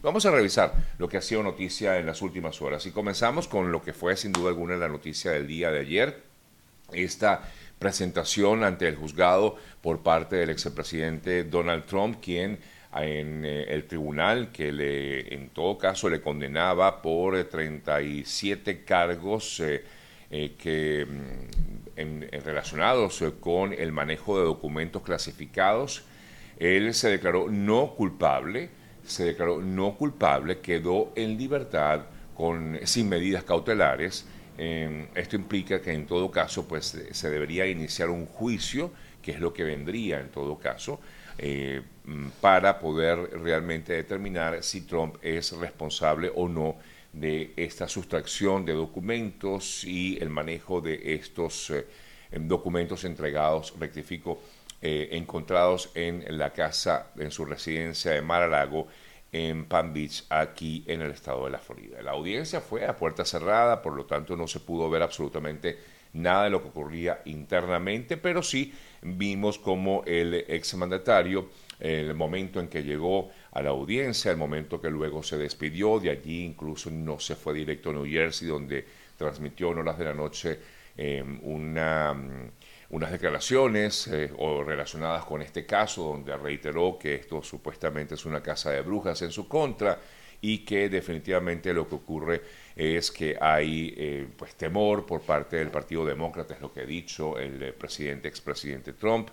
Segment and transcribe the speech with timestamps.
[0.00, 3.72] Vamos a revisar lo que ha sido noticia en las últimas horas y comenzamos con
[3.72, 6.22] lo que fue sin duda alguna la noticia del día de ayer,
[6.92, 12.60] esta presentación ante el juzgado por parte del expresidente Donald Trump, quien
[12.94, 19.84] en eh, el tribunal que le, en todo caso le condenaba por 37 cargos eh,
[20.30, 26.04] eh, que, mm, relacionados con el manejo de documentos clasificados.
[26.56, 28.70] Él se declaró no culpable,
[29.08, 32.02] se declaró no culpable, quedó en libertad
[32.36, 34.26] con, sin medidas cautelares.
[34.56, 38.90] esto implica que en todo caso pues, se debería iniciar un juicio,
[39.22, 41.00] que es lo que vendría en todo caso,
[41.38, 46.76] eh, mm, para poder realmente determinar si Trump es responsable o no
[47.12, 51.86] de esta sustracción de documentos y el manejo de estos eh,
[52.32, 54.40] em, documentos entregados, rectifico,
[54.80, 58.86] eh, encontrados en la casa, en su residencia de Mar-a-Lago,
[59.32, 62.00] en Palm Beach, aquí en el estado de la Florida.
[62.02, 65.78] La audiencia fue a puerta cerrada, por lo tanto no se pudo ver absolutamente
[66.14, 68.72] nada de lo que ocurría internamente, pero sí
[69.02, 71.50] vimos como el exmandatario,
[71.80, 76.10] el momento en que llegó a la audiencia, el momento que luego se despidió, de
[76.10, 78.84] allí incluso no se fue directo a New Jersey, donde
[79.16, 80.58] transmitió en horas de la noche
[80.96, 82.16] em, una,
[82.90, 88.42] unas declaraciones eh, o relacionadas con este caso, donde reiteró que esto supuestamente es una
[88.42, 89.98] casa de brujas en su contra
[90.40, 92.42] y que definitivamente lo que ocurre
[92.76, 96.86] es que hay eh, pues temor por parte del Partido Demócrata, es lo que ha
[96.86, 99.28] dicho el eh, presidente, expresidente Trump,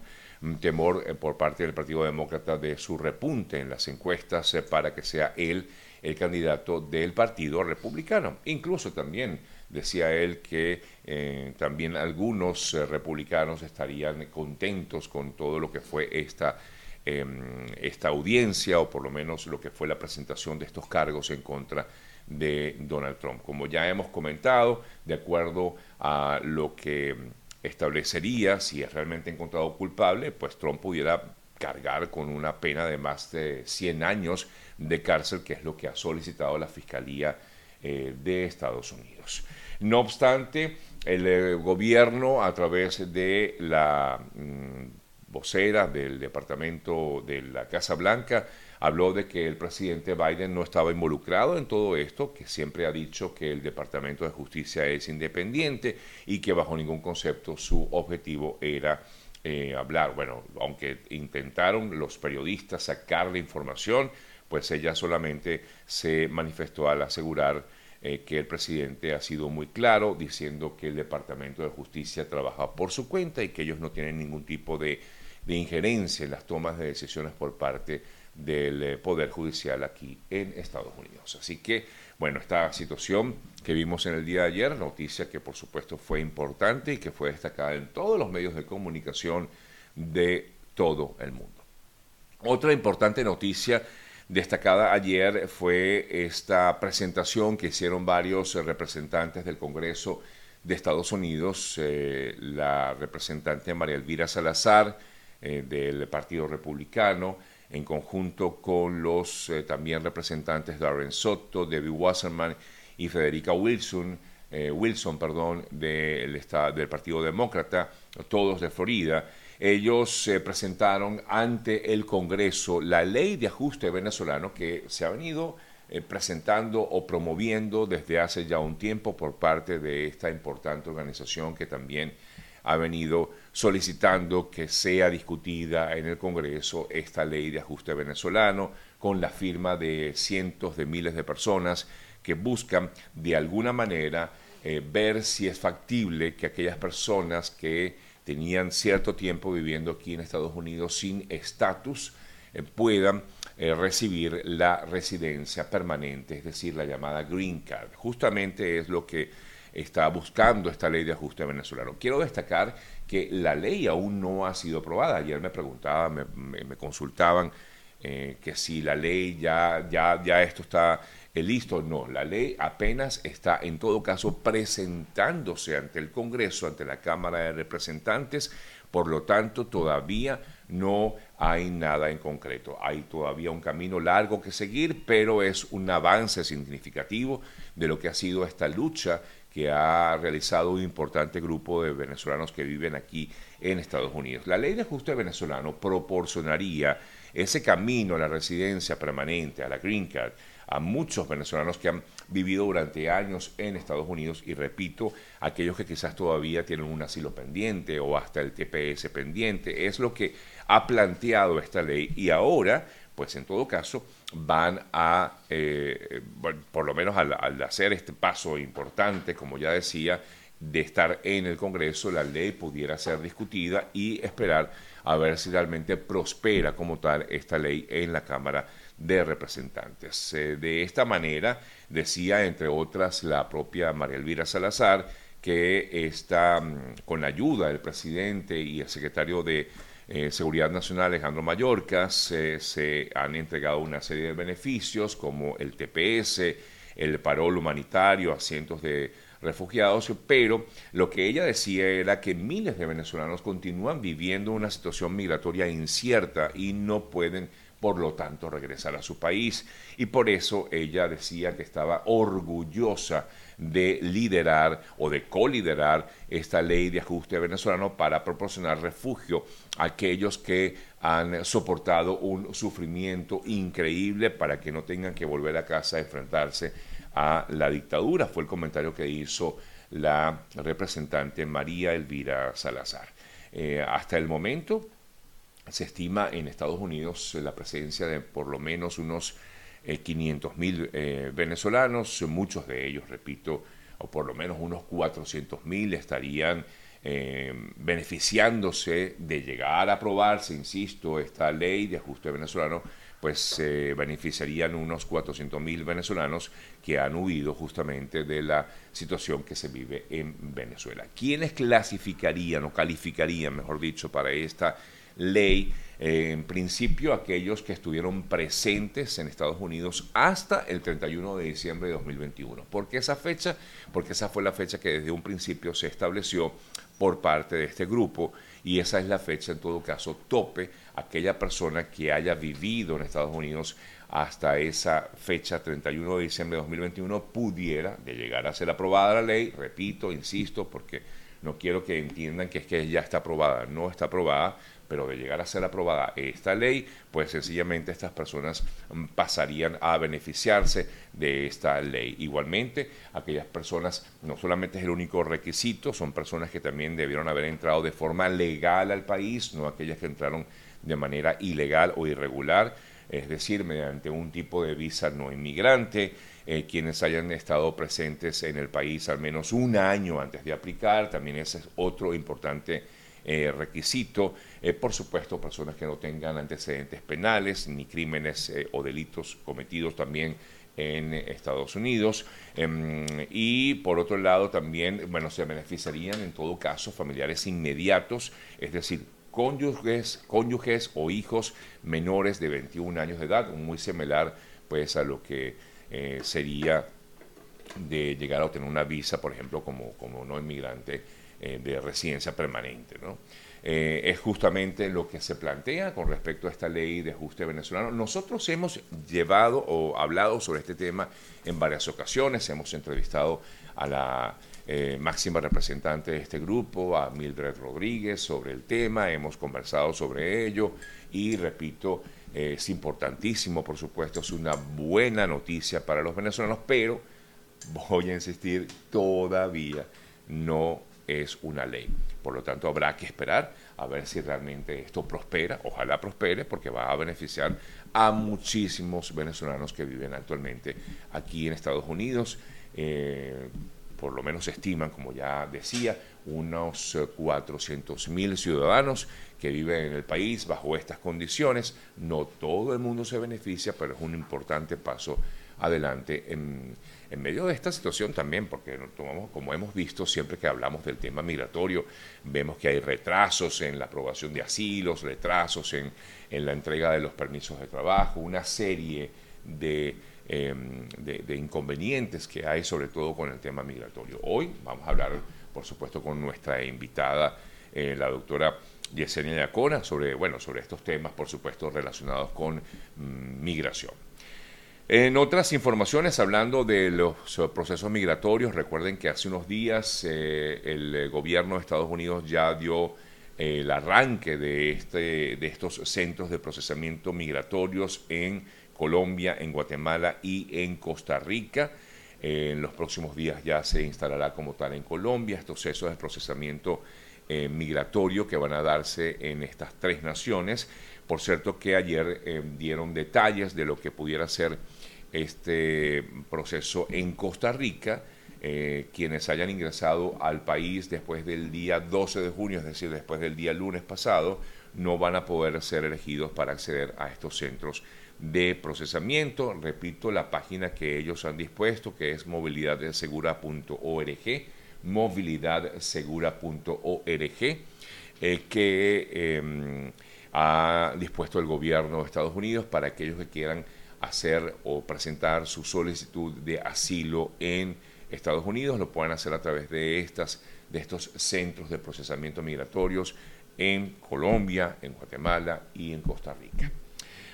[0.59, 5.33] temor por parte del Partido Demócrata de su repunte en las encuestas para que sea
[5.38, 5.70] él
[6.02, 8.38] el candidato del Partido Republicano.
[8.45, 9.39] Incluso también
[9.76, 10.81] decía él que
[11.58, 16.58] también algunos republicanos estarían contentos con todo lo que fue esta
[17.06, 21.30] em, esta audiencia o por lo menos lo que fue la presentación de estos cargos
[21.30, 21.88] en contra
[22.28, 23.42] de Donald Trump.
[23.44, 27.16] Como ya hemos comentado, de acuerdo a lo que
[27.64, 33.32] establecería si es realmente encontrado culpable, pues Trump pudiera cargar con una pena de más
[33.32, 34.48] de 100 años
[34.78, 37.38] de cárcel, que es lo que ha solicitado la Fiscalía
[37.81, 39.45] eh, de Estados Unidos.
[39.80, 44.86] No obstante, el eh, gobierno, a través de la mm,
[45.27, 48.47] vocera del Departamento de la Casa Blanca,
[48.80, 52.91] habló de que el presidente Biden no estaba involucrado en todo esto, que siempre ha
[52.91, 58.57] dicho que el Departamento de Justicia es independiente y que bajo ningún concepto su objetivo
[58.61, 59.03] era
[59.43, 60.15] eh, hablar.
[60.15, 64.09] Bueno, aunque intentaron los periodistas sacar la información,
[64.48, 67.66] pues ella solamente se manifestó al asegurar
[68.02, 72.76] eh, que el presidente ha sido muy claro diciendo que el Departamento de Justicia trabaja
[72.76, 75.02] por su cuenta y que ellos no tienen ningún tipo de,
[75.45, 78.04] de injerencia en las tomas de decisiones por parte
[78.36, 81.38] del eh, Poder Judicial aquí en Estados Unidos.
[81.39, 81.86] Así que,
[82.20, 86.20] bueno, esta situación que vimos en el día de ayer, noticia que por supuesto fue
[86.20, 89.50] importante y que fue destacada en todos los medios de comunicación
[89.95, 91.64] de todo el mundo.
[92.39, 93.82] Otra importante noticia
[94.27, 100.21] destacada ayer fue esta presentación que hicieron varios representantes del Congreso
[100.63, 104.97] de Estados Unidos, eh, la representante María Elvira Salazar
[105.41, 107.37] eh, del Partido Republicano,
[107.69, 112.55] en conjunto con los eh, también representantes Darren Soto, Debbie Wasserman
[112.97, 114.17] y Federica Wilson,
[114.49, 116.42] eh, Wilson perdón, del,
[116.75, 117.92] del Partido Demócrata,
[118.27, 119.30] todos de Florida.
[119.60, 122.82] Ellos se presentaron ante el Congreso.
[122.82, 125.55] La ley de ajuste venezolano que se ha venido
[125.88, 131.56] eh, presentando o promoviendo desde hace ya un tiempo por parte de esta importante organización
[131.56, 132.13] que también
[132.63, 139.22] ha venido solicitando que sea discutida en el Congreso esta ley de ajuste venezolano con
[139.22, 141.88] la firma de cientos de miles de personas
[142.24, 144.31] que buscan de alguna manera
[144.63, 147.95] eh, ver si es factible que aquellas personas que
[148.25, 152.13] tenían cierto tiempo viviendo aquí en Estados Unidos sin estatus
[152.53, 153.24] eh, puedan
[153.57, 157.94] eh, recibir la residencia permanente, es decir, la llamada green card.
[157.95, 159.30] Justamente es lo que
[159.72, 161.98] está buscando esta ley de ajuste venezolano.
[162.00, 162.75] Quiero destacar
[163.07, 165.18] que la ley aún no ha sido aprobada.
[165.18, 167.51] Ayer me preguntaban, me, consultaban
[168.01, 171.01] eh, que si la ley ya, ya, ya esto está
[171.36, 171.82] eh, listo.
[171.82, 177.40] No, la ley apenas está en todo caso presentándose ante el Congreso, ante la Cámara
[177.40, 178.52] de Representantes.
[178.90, 180.40] Por lo tanto, todavía
[180.70, 182.78] no hay nada en concreto.
[182.82, 187.42] Hay todavía un camino largo que seguir, pero es un avance significativo
[187.76, 189.22] de lo que ha sido esta lucha
[189.52, 193.31] que ha realizado un importante grupo de venezolanos que viven aquí
[193.62, 194.48] en Estados Unidos.
[194.48, 197.00] La ley de ajuste venezolano proporcionaría
[197.34, 200.34] ese camino a la residencia permanente, a la green card,
[200.68, 204.44] a muchos venezolanos que han vivido durante años en Estados Unidos.
[204.46, 209.86] Y repito, aquellos que quizás todavía tienen un asilo pendiente o hasta el TPS pendiente,
[209.86, 210.36] es lo que
[210.68, 212.12] ha planteado esta ley.
[212.16, 216.22] Y ahora, pues en todo caso, van a, eh,
[216.72, 220.22] por lo menos al, al hacer este paso importante, como ya decía,
[220.60, 224.72] de estar en el Congreso, la ley pudiera ser discutida y esperar
[225.04, 230.33] a ver si realmente prospera como tal esta ley en la Cámara de Representantes.
[230.33, 231.59] Eh, de esta manera,
[231.89, 235.07] decía entre otras la propia María Elvira Salazar,
[235.42, 239.69] que está mm, con la ayuda del presidente y el secretario de
[240.07, 246.42] eh, Seguridad Nacional Alejandro Mayorkas, se han entregado una serie de beneficios como el TPS,
[246.95, 249.12] el parol humanitario a cientos de
[249.42, 255.15] refugiados, pero lo que ella decía era que miles de venezolanos continúan viviendo una situación
[255.15, 257.50] migratoria incierta y no pueden
[257.80, 259.66] por lo tanto regresar a su país.
[259.98, 263.27] Y por eso ella decía que estaba orgullosa
[263.57, 269.45] de liderar o de coliderar esta ley de ajuste venezolano para proporcionar refugio
[269.77, 275.66] a aquellos que han soportado un sufrimiento increíble para que no tengan que volver a
[275.66, 276.74] casa a enfrentarse
[277.13, 278.25] a la dictadura.
[278.25, 279.57] Fue el comentario que hizo
[279.92, 283.07] la representante María Elvira Salazar.
[283.51, 284.89] Eh, hasta el momento
[285.68, 289.36] se estima en Estados Unidos la presencia de por lo menos unos
[290.04, 293.64] 500 eh, mil eh, venezolanos, muchos de ellos, repito,
[294.00, 296.66] o por lo menos unos 400 mil estarían
[297.76, 302.82] beneficiándose de llegar a aprobarse, insisto, esta ley de ajuste venezolano
[303.26, 306.52] pues se beneficiarían unos 400.000 venezolanos
[306.84, 311.08] que han huido justamente de la situación que se vive en Venezuela.
[311.16, 314.78] ¿Quiénes clasificarían o calificarían, mejor dicho, para esta
[315.16, 315.74] ley?
[315.98, 321.88] Eh, en principio, aquellos que estuvieron presentes en Estados Unidos hasta el 31 de diciembre
[321.88, 322.66] de 2021.
[322.66, 323.56] ¿Por qué esa fecha?
[323.94, 326.52] Porque esa fue la fecha que desde un principio se estableció
[326.98, 328.34] por parte de este grupo
[328.64, 333.04] y esa es la fecha en todo caso tope, aquella persona que haya vivido en
[333.04, 333.76] Estados Unidos
[334.10, 339.22] hasta esa fecha 31 de diciembre de 2021 pudiera de llegar a ser aprobada la
[339.22, 341.02] ley, repito, insisto, porque
[341.45, 344.57] no quiero que entiendan que es que ya está aprobada, no está aprobada,
[344.88, 349.97] pero de llegar a ser aprobada esta ley, pues sencillamente estas personas mm, pasarían a
[349.97, 352.15] beneficiarse de esta ley.
[352.19, 357.45] Igualmente, aquellas personas, no solamente es el único requisito, son personas que también debieron haber
[357.45, 360.45] entrado de forma legal al país, no aquellas que entraron
[360.81, 362.75] de manera ilegal o irregular,
[363.09, 366.13] es decir, mediante un tipo de visa no inmigrante,
[366.47, 371.09] eh, quienes hayan estado presentes en el país al menos un año antes de aplicar,
[371.09, 372.83] también ese es otro importante
[373.24, 374.36] eh, requisito.
[374.62, 380.36] Eh, por supuesto, personas que no tengan antecedentes penales ni crímenes o delitos cometidos también
[380.77, 382.25] en Estados Unidos.
[382.56, 388.71] Em, y por otro lado, también, bueno, se beneficiarían en todo caso familiares inmediatos, es
[388.71, 391.53] decir, cónyuges, cónyuges o hijos
[391.83, 394.36] menores de 21 años de edad, muy similar
[394.69, 395.56] pues a lo que
[396.22, 396.86] sería
[397.76, 401.04] de llegar a obtener una visa, por ejemplo, como, como no inmigrante
[401.40, 402.98] eh, de residencia permanente.
[403.02, 403.18] ¿no?
[403.64, 407.92] Eh, es justamente lo que se plantea con respecto a esta ley de ajuste venezolano.
[407.92, 411.10] Nosotros hemos llevado o hablado sobre este tema
[411.44, 413.42] en varias ocasiones, hemos entrevistado
[413.76, 414.36] a la
[414.68, 420.45] eh, máxima representante de este grupo, a Mildred Rodríguez, sobre el tema, hemos conversado sobre
[420.45, 420.72] ello
[421.12, 422.04] y repito,
[422.34, 427.00] es importantísimo, por supuesto, es una buena noticia para los venezolanos, pero
[427.72, 429.86] voy a insistir, todavía
[430.28, 431.88] no es una ley.
[432.22, 435.60] Por lo tanto, habrá que esperar a ver si realmente esto prospera.
[435.64, 437.57] Ojalá prospere porque va a beneficiar
[437.94, 440.76] a muchísimos venezolanos que viven actualmente
[441.12, 442.40] aquí en Estados Unidos.
[442.74, 443.50] Eh,
[444.06, 445.97] por lo menos se estiman, como ya decía,
[446.28, 449.07] unos 400 mil ciudadanos
[449.40, 451.76] que viven en el país bajo estas condiciones.
[451.97, 455.18] No todo el mundo se beneficia, pero es un importante paso
[455.57, 456.76] adelante en
[457.18, 461.24] medio de esta situación también, porque tomamos, como hemos visto siempre que hablamos del tema
[461.24, 461.83] migratorio,
[462.26, 465.92] vemos que hay retrasos en la aprobación de asilos, retrasos en,
[466.30, 469.09] la entrega de los permisos de trabajo, una serie
[470.28, 474.20] em, de, inconvenientes que hay, sobre todo con el tema migratorio.
[474.24, 475.12] Hoy vamos a hablar,
[475.54, 477.38] por supuesto, con nuestra invitada,
[477.72, 478.58] eh, la doctora
[478.94, 483.94] Yesenia Yacona, sobre, bueno, sobre estos temas, por supuesto, relacionados con mm, migración.
[484.88, 487.16] En otras informaciones, hablando de los
[487.54, 492.94] procesos migratorios, recuerden que hace unos días eh, el gobierno de Estados Unidos ya dio
[493.38, 500.48] el arranque de, este, de estos centros de procesamiento migratorios en Colombia, en Guatemala y
[500.52, 501.72] en Costa Rica.
[502.22, 506.82] en los próximos días ya se instalará como tal en Colombia estos centros de procesamiento
[507.28, 510.70] eh, migratorio que van a darse en estas tres naciones.
[511.08, 514.60] Por cierto que ayer eh, dieron detalles de lo que pudiera ser
[515.12, 518.03] este proceso en Costa Rica.
[518.41, 523.20] Eh, quienes hayan ingresado al país después del día 12 de junio, es decir, después
[523.20, 524.39] del día lunes pasado,
[524.75, 527.82] no van a poder ser elegidos para acceder a estos centros
[528.19, 529.53] de procesamiento.
[529.53, 534.45] Repito, la página que ellos han dispuesto, que es movilidadsegura.org,
[534.84, 537.57] movilidadsegura.org,
[538.22, 539.91] eh, que em,
[540.34, 543.65] ha dispuesto el gobierno de Estados Unidos para aquellos que quieran
[544.01, 547.75] hacer o presentar su solicitud de asilo en
[548.10, 553.15] Estados Unidos, lo pueden hacer a través de, estas, de estos centros de procesamiento migratorios
[553.57, 556.72] en Colombia, en Guatemala y en Costa Rica.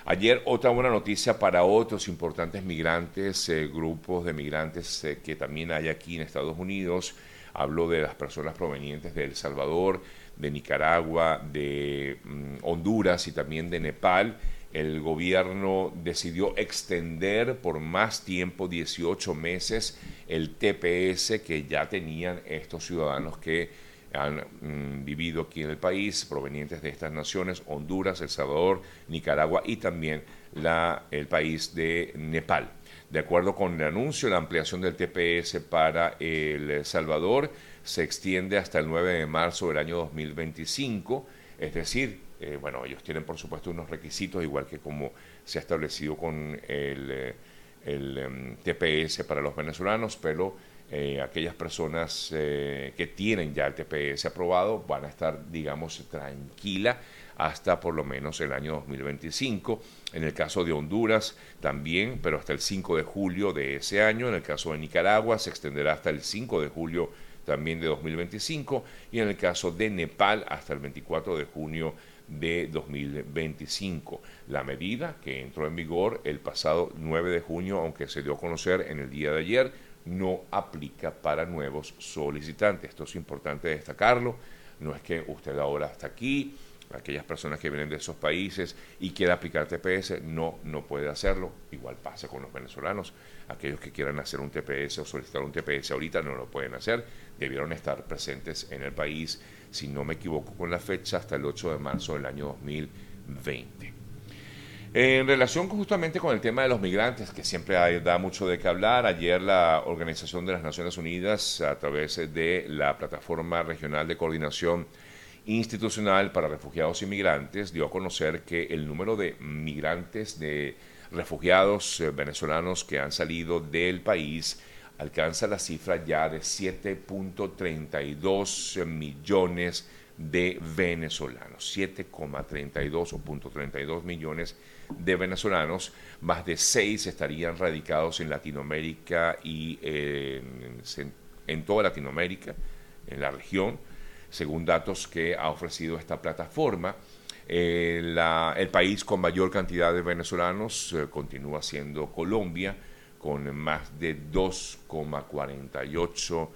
[0.05, 5.71] Ayer otra buena noticia para otros importantes migrantes, eh, grupos de migrantes eh, que también
[5.71, 7.13] hay aquí en Estados Unidos.
[7.53, 10.01] Hablo de las personas provenientes de El Salvador,
[10.37, 14.37] de Nicaragua, de mm, Honduras y también de Nepal
[14.73, 22.85] el gobierno decidió extender por más tiempo, 18 meses, el TPS que ya tenían estos
[22.85, 23.69] ciudadanos que
[24.13, 29.61] han mm, vivido aquí en el país, provenientes de estas naciones, Honduras, El Salvador, Nicaragua
[29.65, 32.71] y también la, el país de Nepal.
[33.09, 37.51] De acuerdo con el anuncio, la ampliación del TPS para El Salvador
[37.83, 41.27] se extiende hasta el 9 de marzo del año 2025,
[41.59, 45.11] es decir, eh, bueno, ellos tienen por supuesto unos requisitos, igual que como
[45.43, 47.35] se ha establecido con el, eh,
[47.85, 50.55] em, TPS para los venezolanos, pero
[50.91, 56.97] eh, aquellas personas que tienen ya el TPS aprobado van a estar, digamos, tranquila
[57.41, 59.81] hasta por lo menos el año 2025.
[60.13, 64.27] En el caso de Honduras también, pero hasta el 5 de julio de ese año.
[64.27, 67.09] En el caso de Nicaragua se extenderá hasta el 5 de julio
[67.43, 71.95] también de 2025 y en el caso de Nepal hasta el 24 de junio
[72.27, 74.21] de 2025.
[74.47, 78.39] La medida que entró en vigor el pasado 9 de junio, aunque se dio a
[78.39, 79.71] conocer en el día de ayer,
[80.05, 82.89] no aplica para nuevos solicitantes.
[82.89, 84.35] Esto es importante destacarlo.
[84.79, 86.55] No es que usted ahora está aquí,
[86.93, 91.51] aquellas personas que vienen de esos países y quiera aplicar TPS, no, no puede hacerlo.
[91.71, 93.13] Igual pasa con los venezolanos.
[93.47, 97.05] Aquellos que quieran hacer un TPS o solicitar un TPS ahorita no lo pueden hacer.
[97.37, 101.45] Debieron estar presentes en el país si no me equivoco con la fecha, hasta el
[101.45, 104.00] 8 de marzo del año 2020.
[104.93, 108.67] En relación justamente con el tema de los migrantes, que siempre da mucho de qué
[108.67, 114.17] hablar, ayer la Organización de las Naciones Unidas, a través de la Plataforma Regional de
[114.17, 114.85] Coordinación
[115.45, 120.75] Institucional para Refugiados y Migrantes, dio a conocer que el número de migrantes, de
[121.09, 124.61] refugiados eh, venezolanos que han salido del país,
[124.97, 133.19] alcanza la cifra ya de 7.32 millones de venezolanos, 7,32 o
[133.49, 142.53] 32 millones de venezolanos, más de 6 estarían radicados en Latinoamérica y en, toda Latinoamérica,
[143.07, 143.79] en la región,
[144.29, 146.95] según datos que ha ofrecido esta plataforma.
[147.47, 148.15] Eh,
[148.57, 152.77] el país con mayor cantidad de venezolanos eh, continúa siendo Colombia,
[153.19, 156.49] con más de 2,48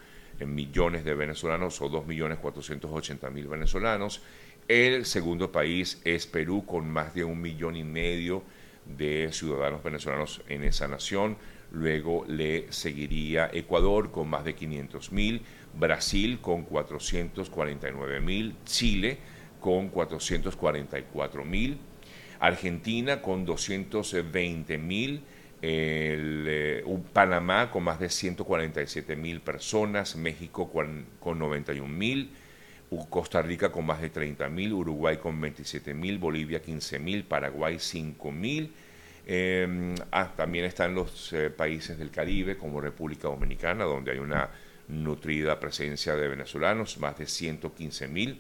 [0.45, 4.21] millones de venezolanos o 2.480.000 venezolanos.
[4.67, 8.41] El segundo país es Perú con más de un millón y medio
[8.97, 11.37] de ciudadanos venezolanos en esa nación.
[11.71, 15.41] Luego le seguiría Ecuador con más de 500.000,
[15.77, 19.19] Brasil con 449.000, Chile
[19.59, 21.77] con 444.000,
[22.39, 25.21] Argentina con 220.000,
[25.61, 31.05] el, eh, Panamá con más de 147 mil personas, México con
[31.39, 32.31] 91 mil,
[33.09, 37.77] Costa Rica con más de 30 mil, Uruguay con 27 mil, Bolivia 15 mil, Paraguay
[37.79, 38.71] 5 mil.
[39.25, 44.49] Em, ah, también están los eh, países del Caribe como República Dominicana, donde hay una
[44.87, 48.39] nutrida presencia de venezolanos, más de 115 mil,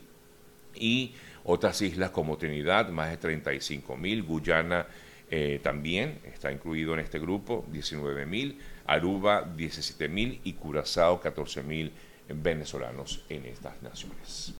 [0.75, 4.85] y otras islas como Trinidad, más de 35 mil, Guyana
[5.31, 11.91] eh, también está incluido en este grupo 19.000, Aruba 17.000 y Curazao 14.000
[12.29, 14.53] venezolanos en estas naciones.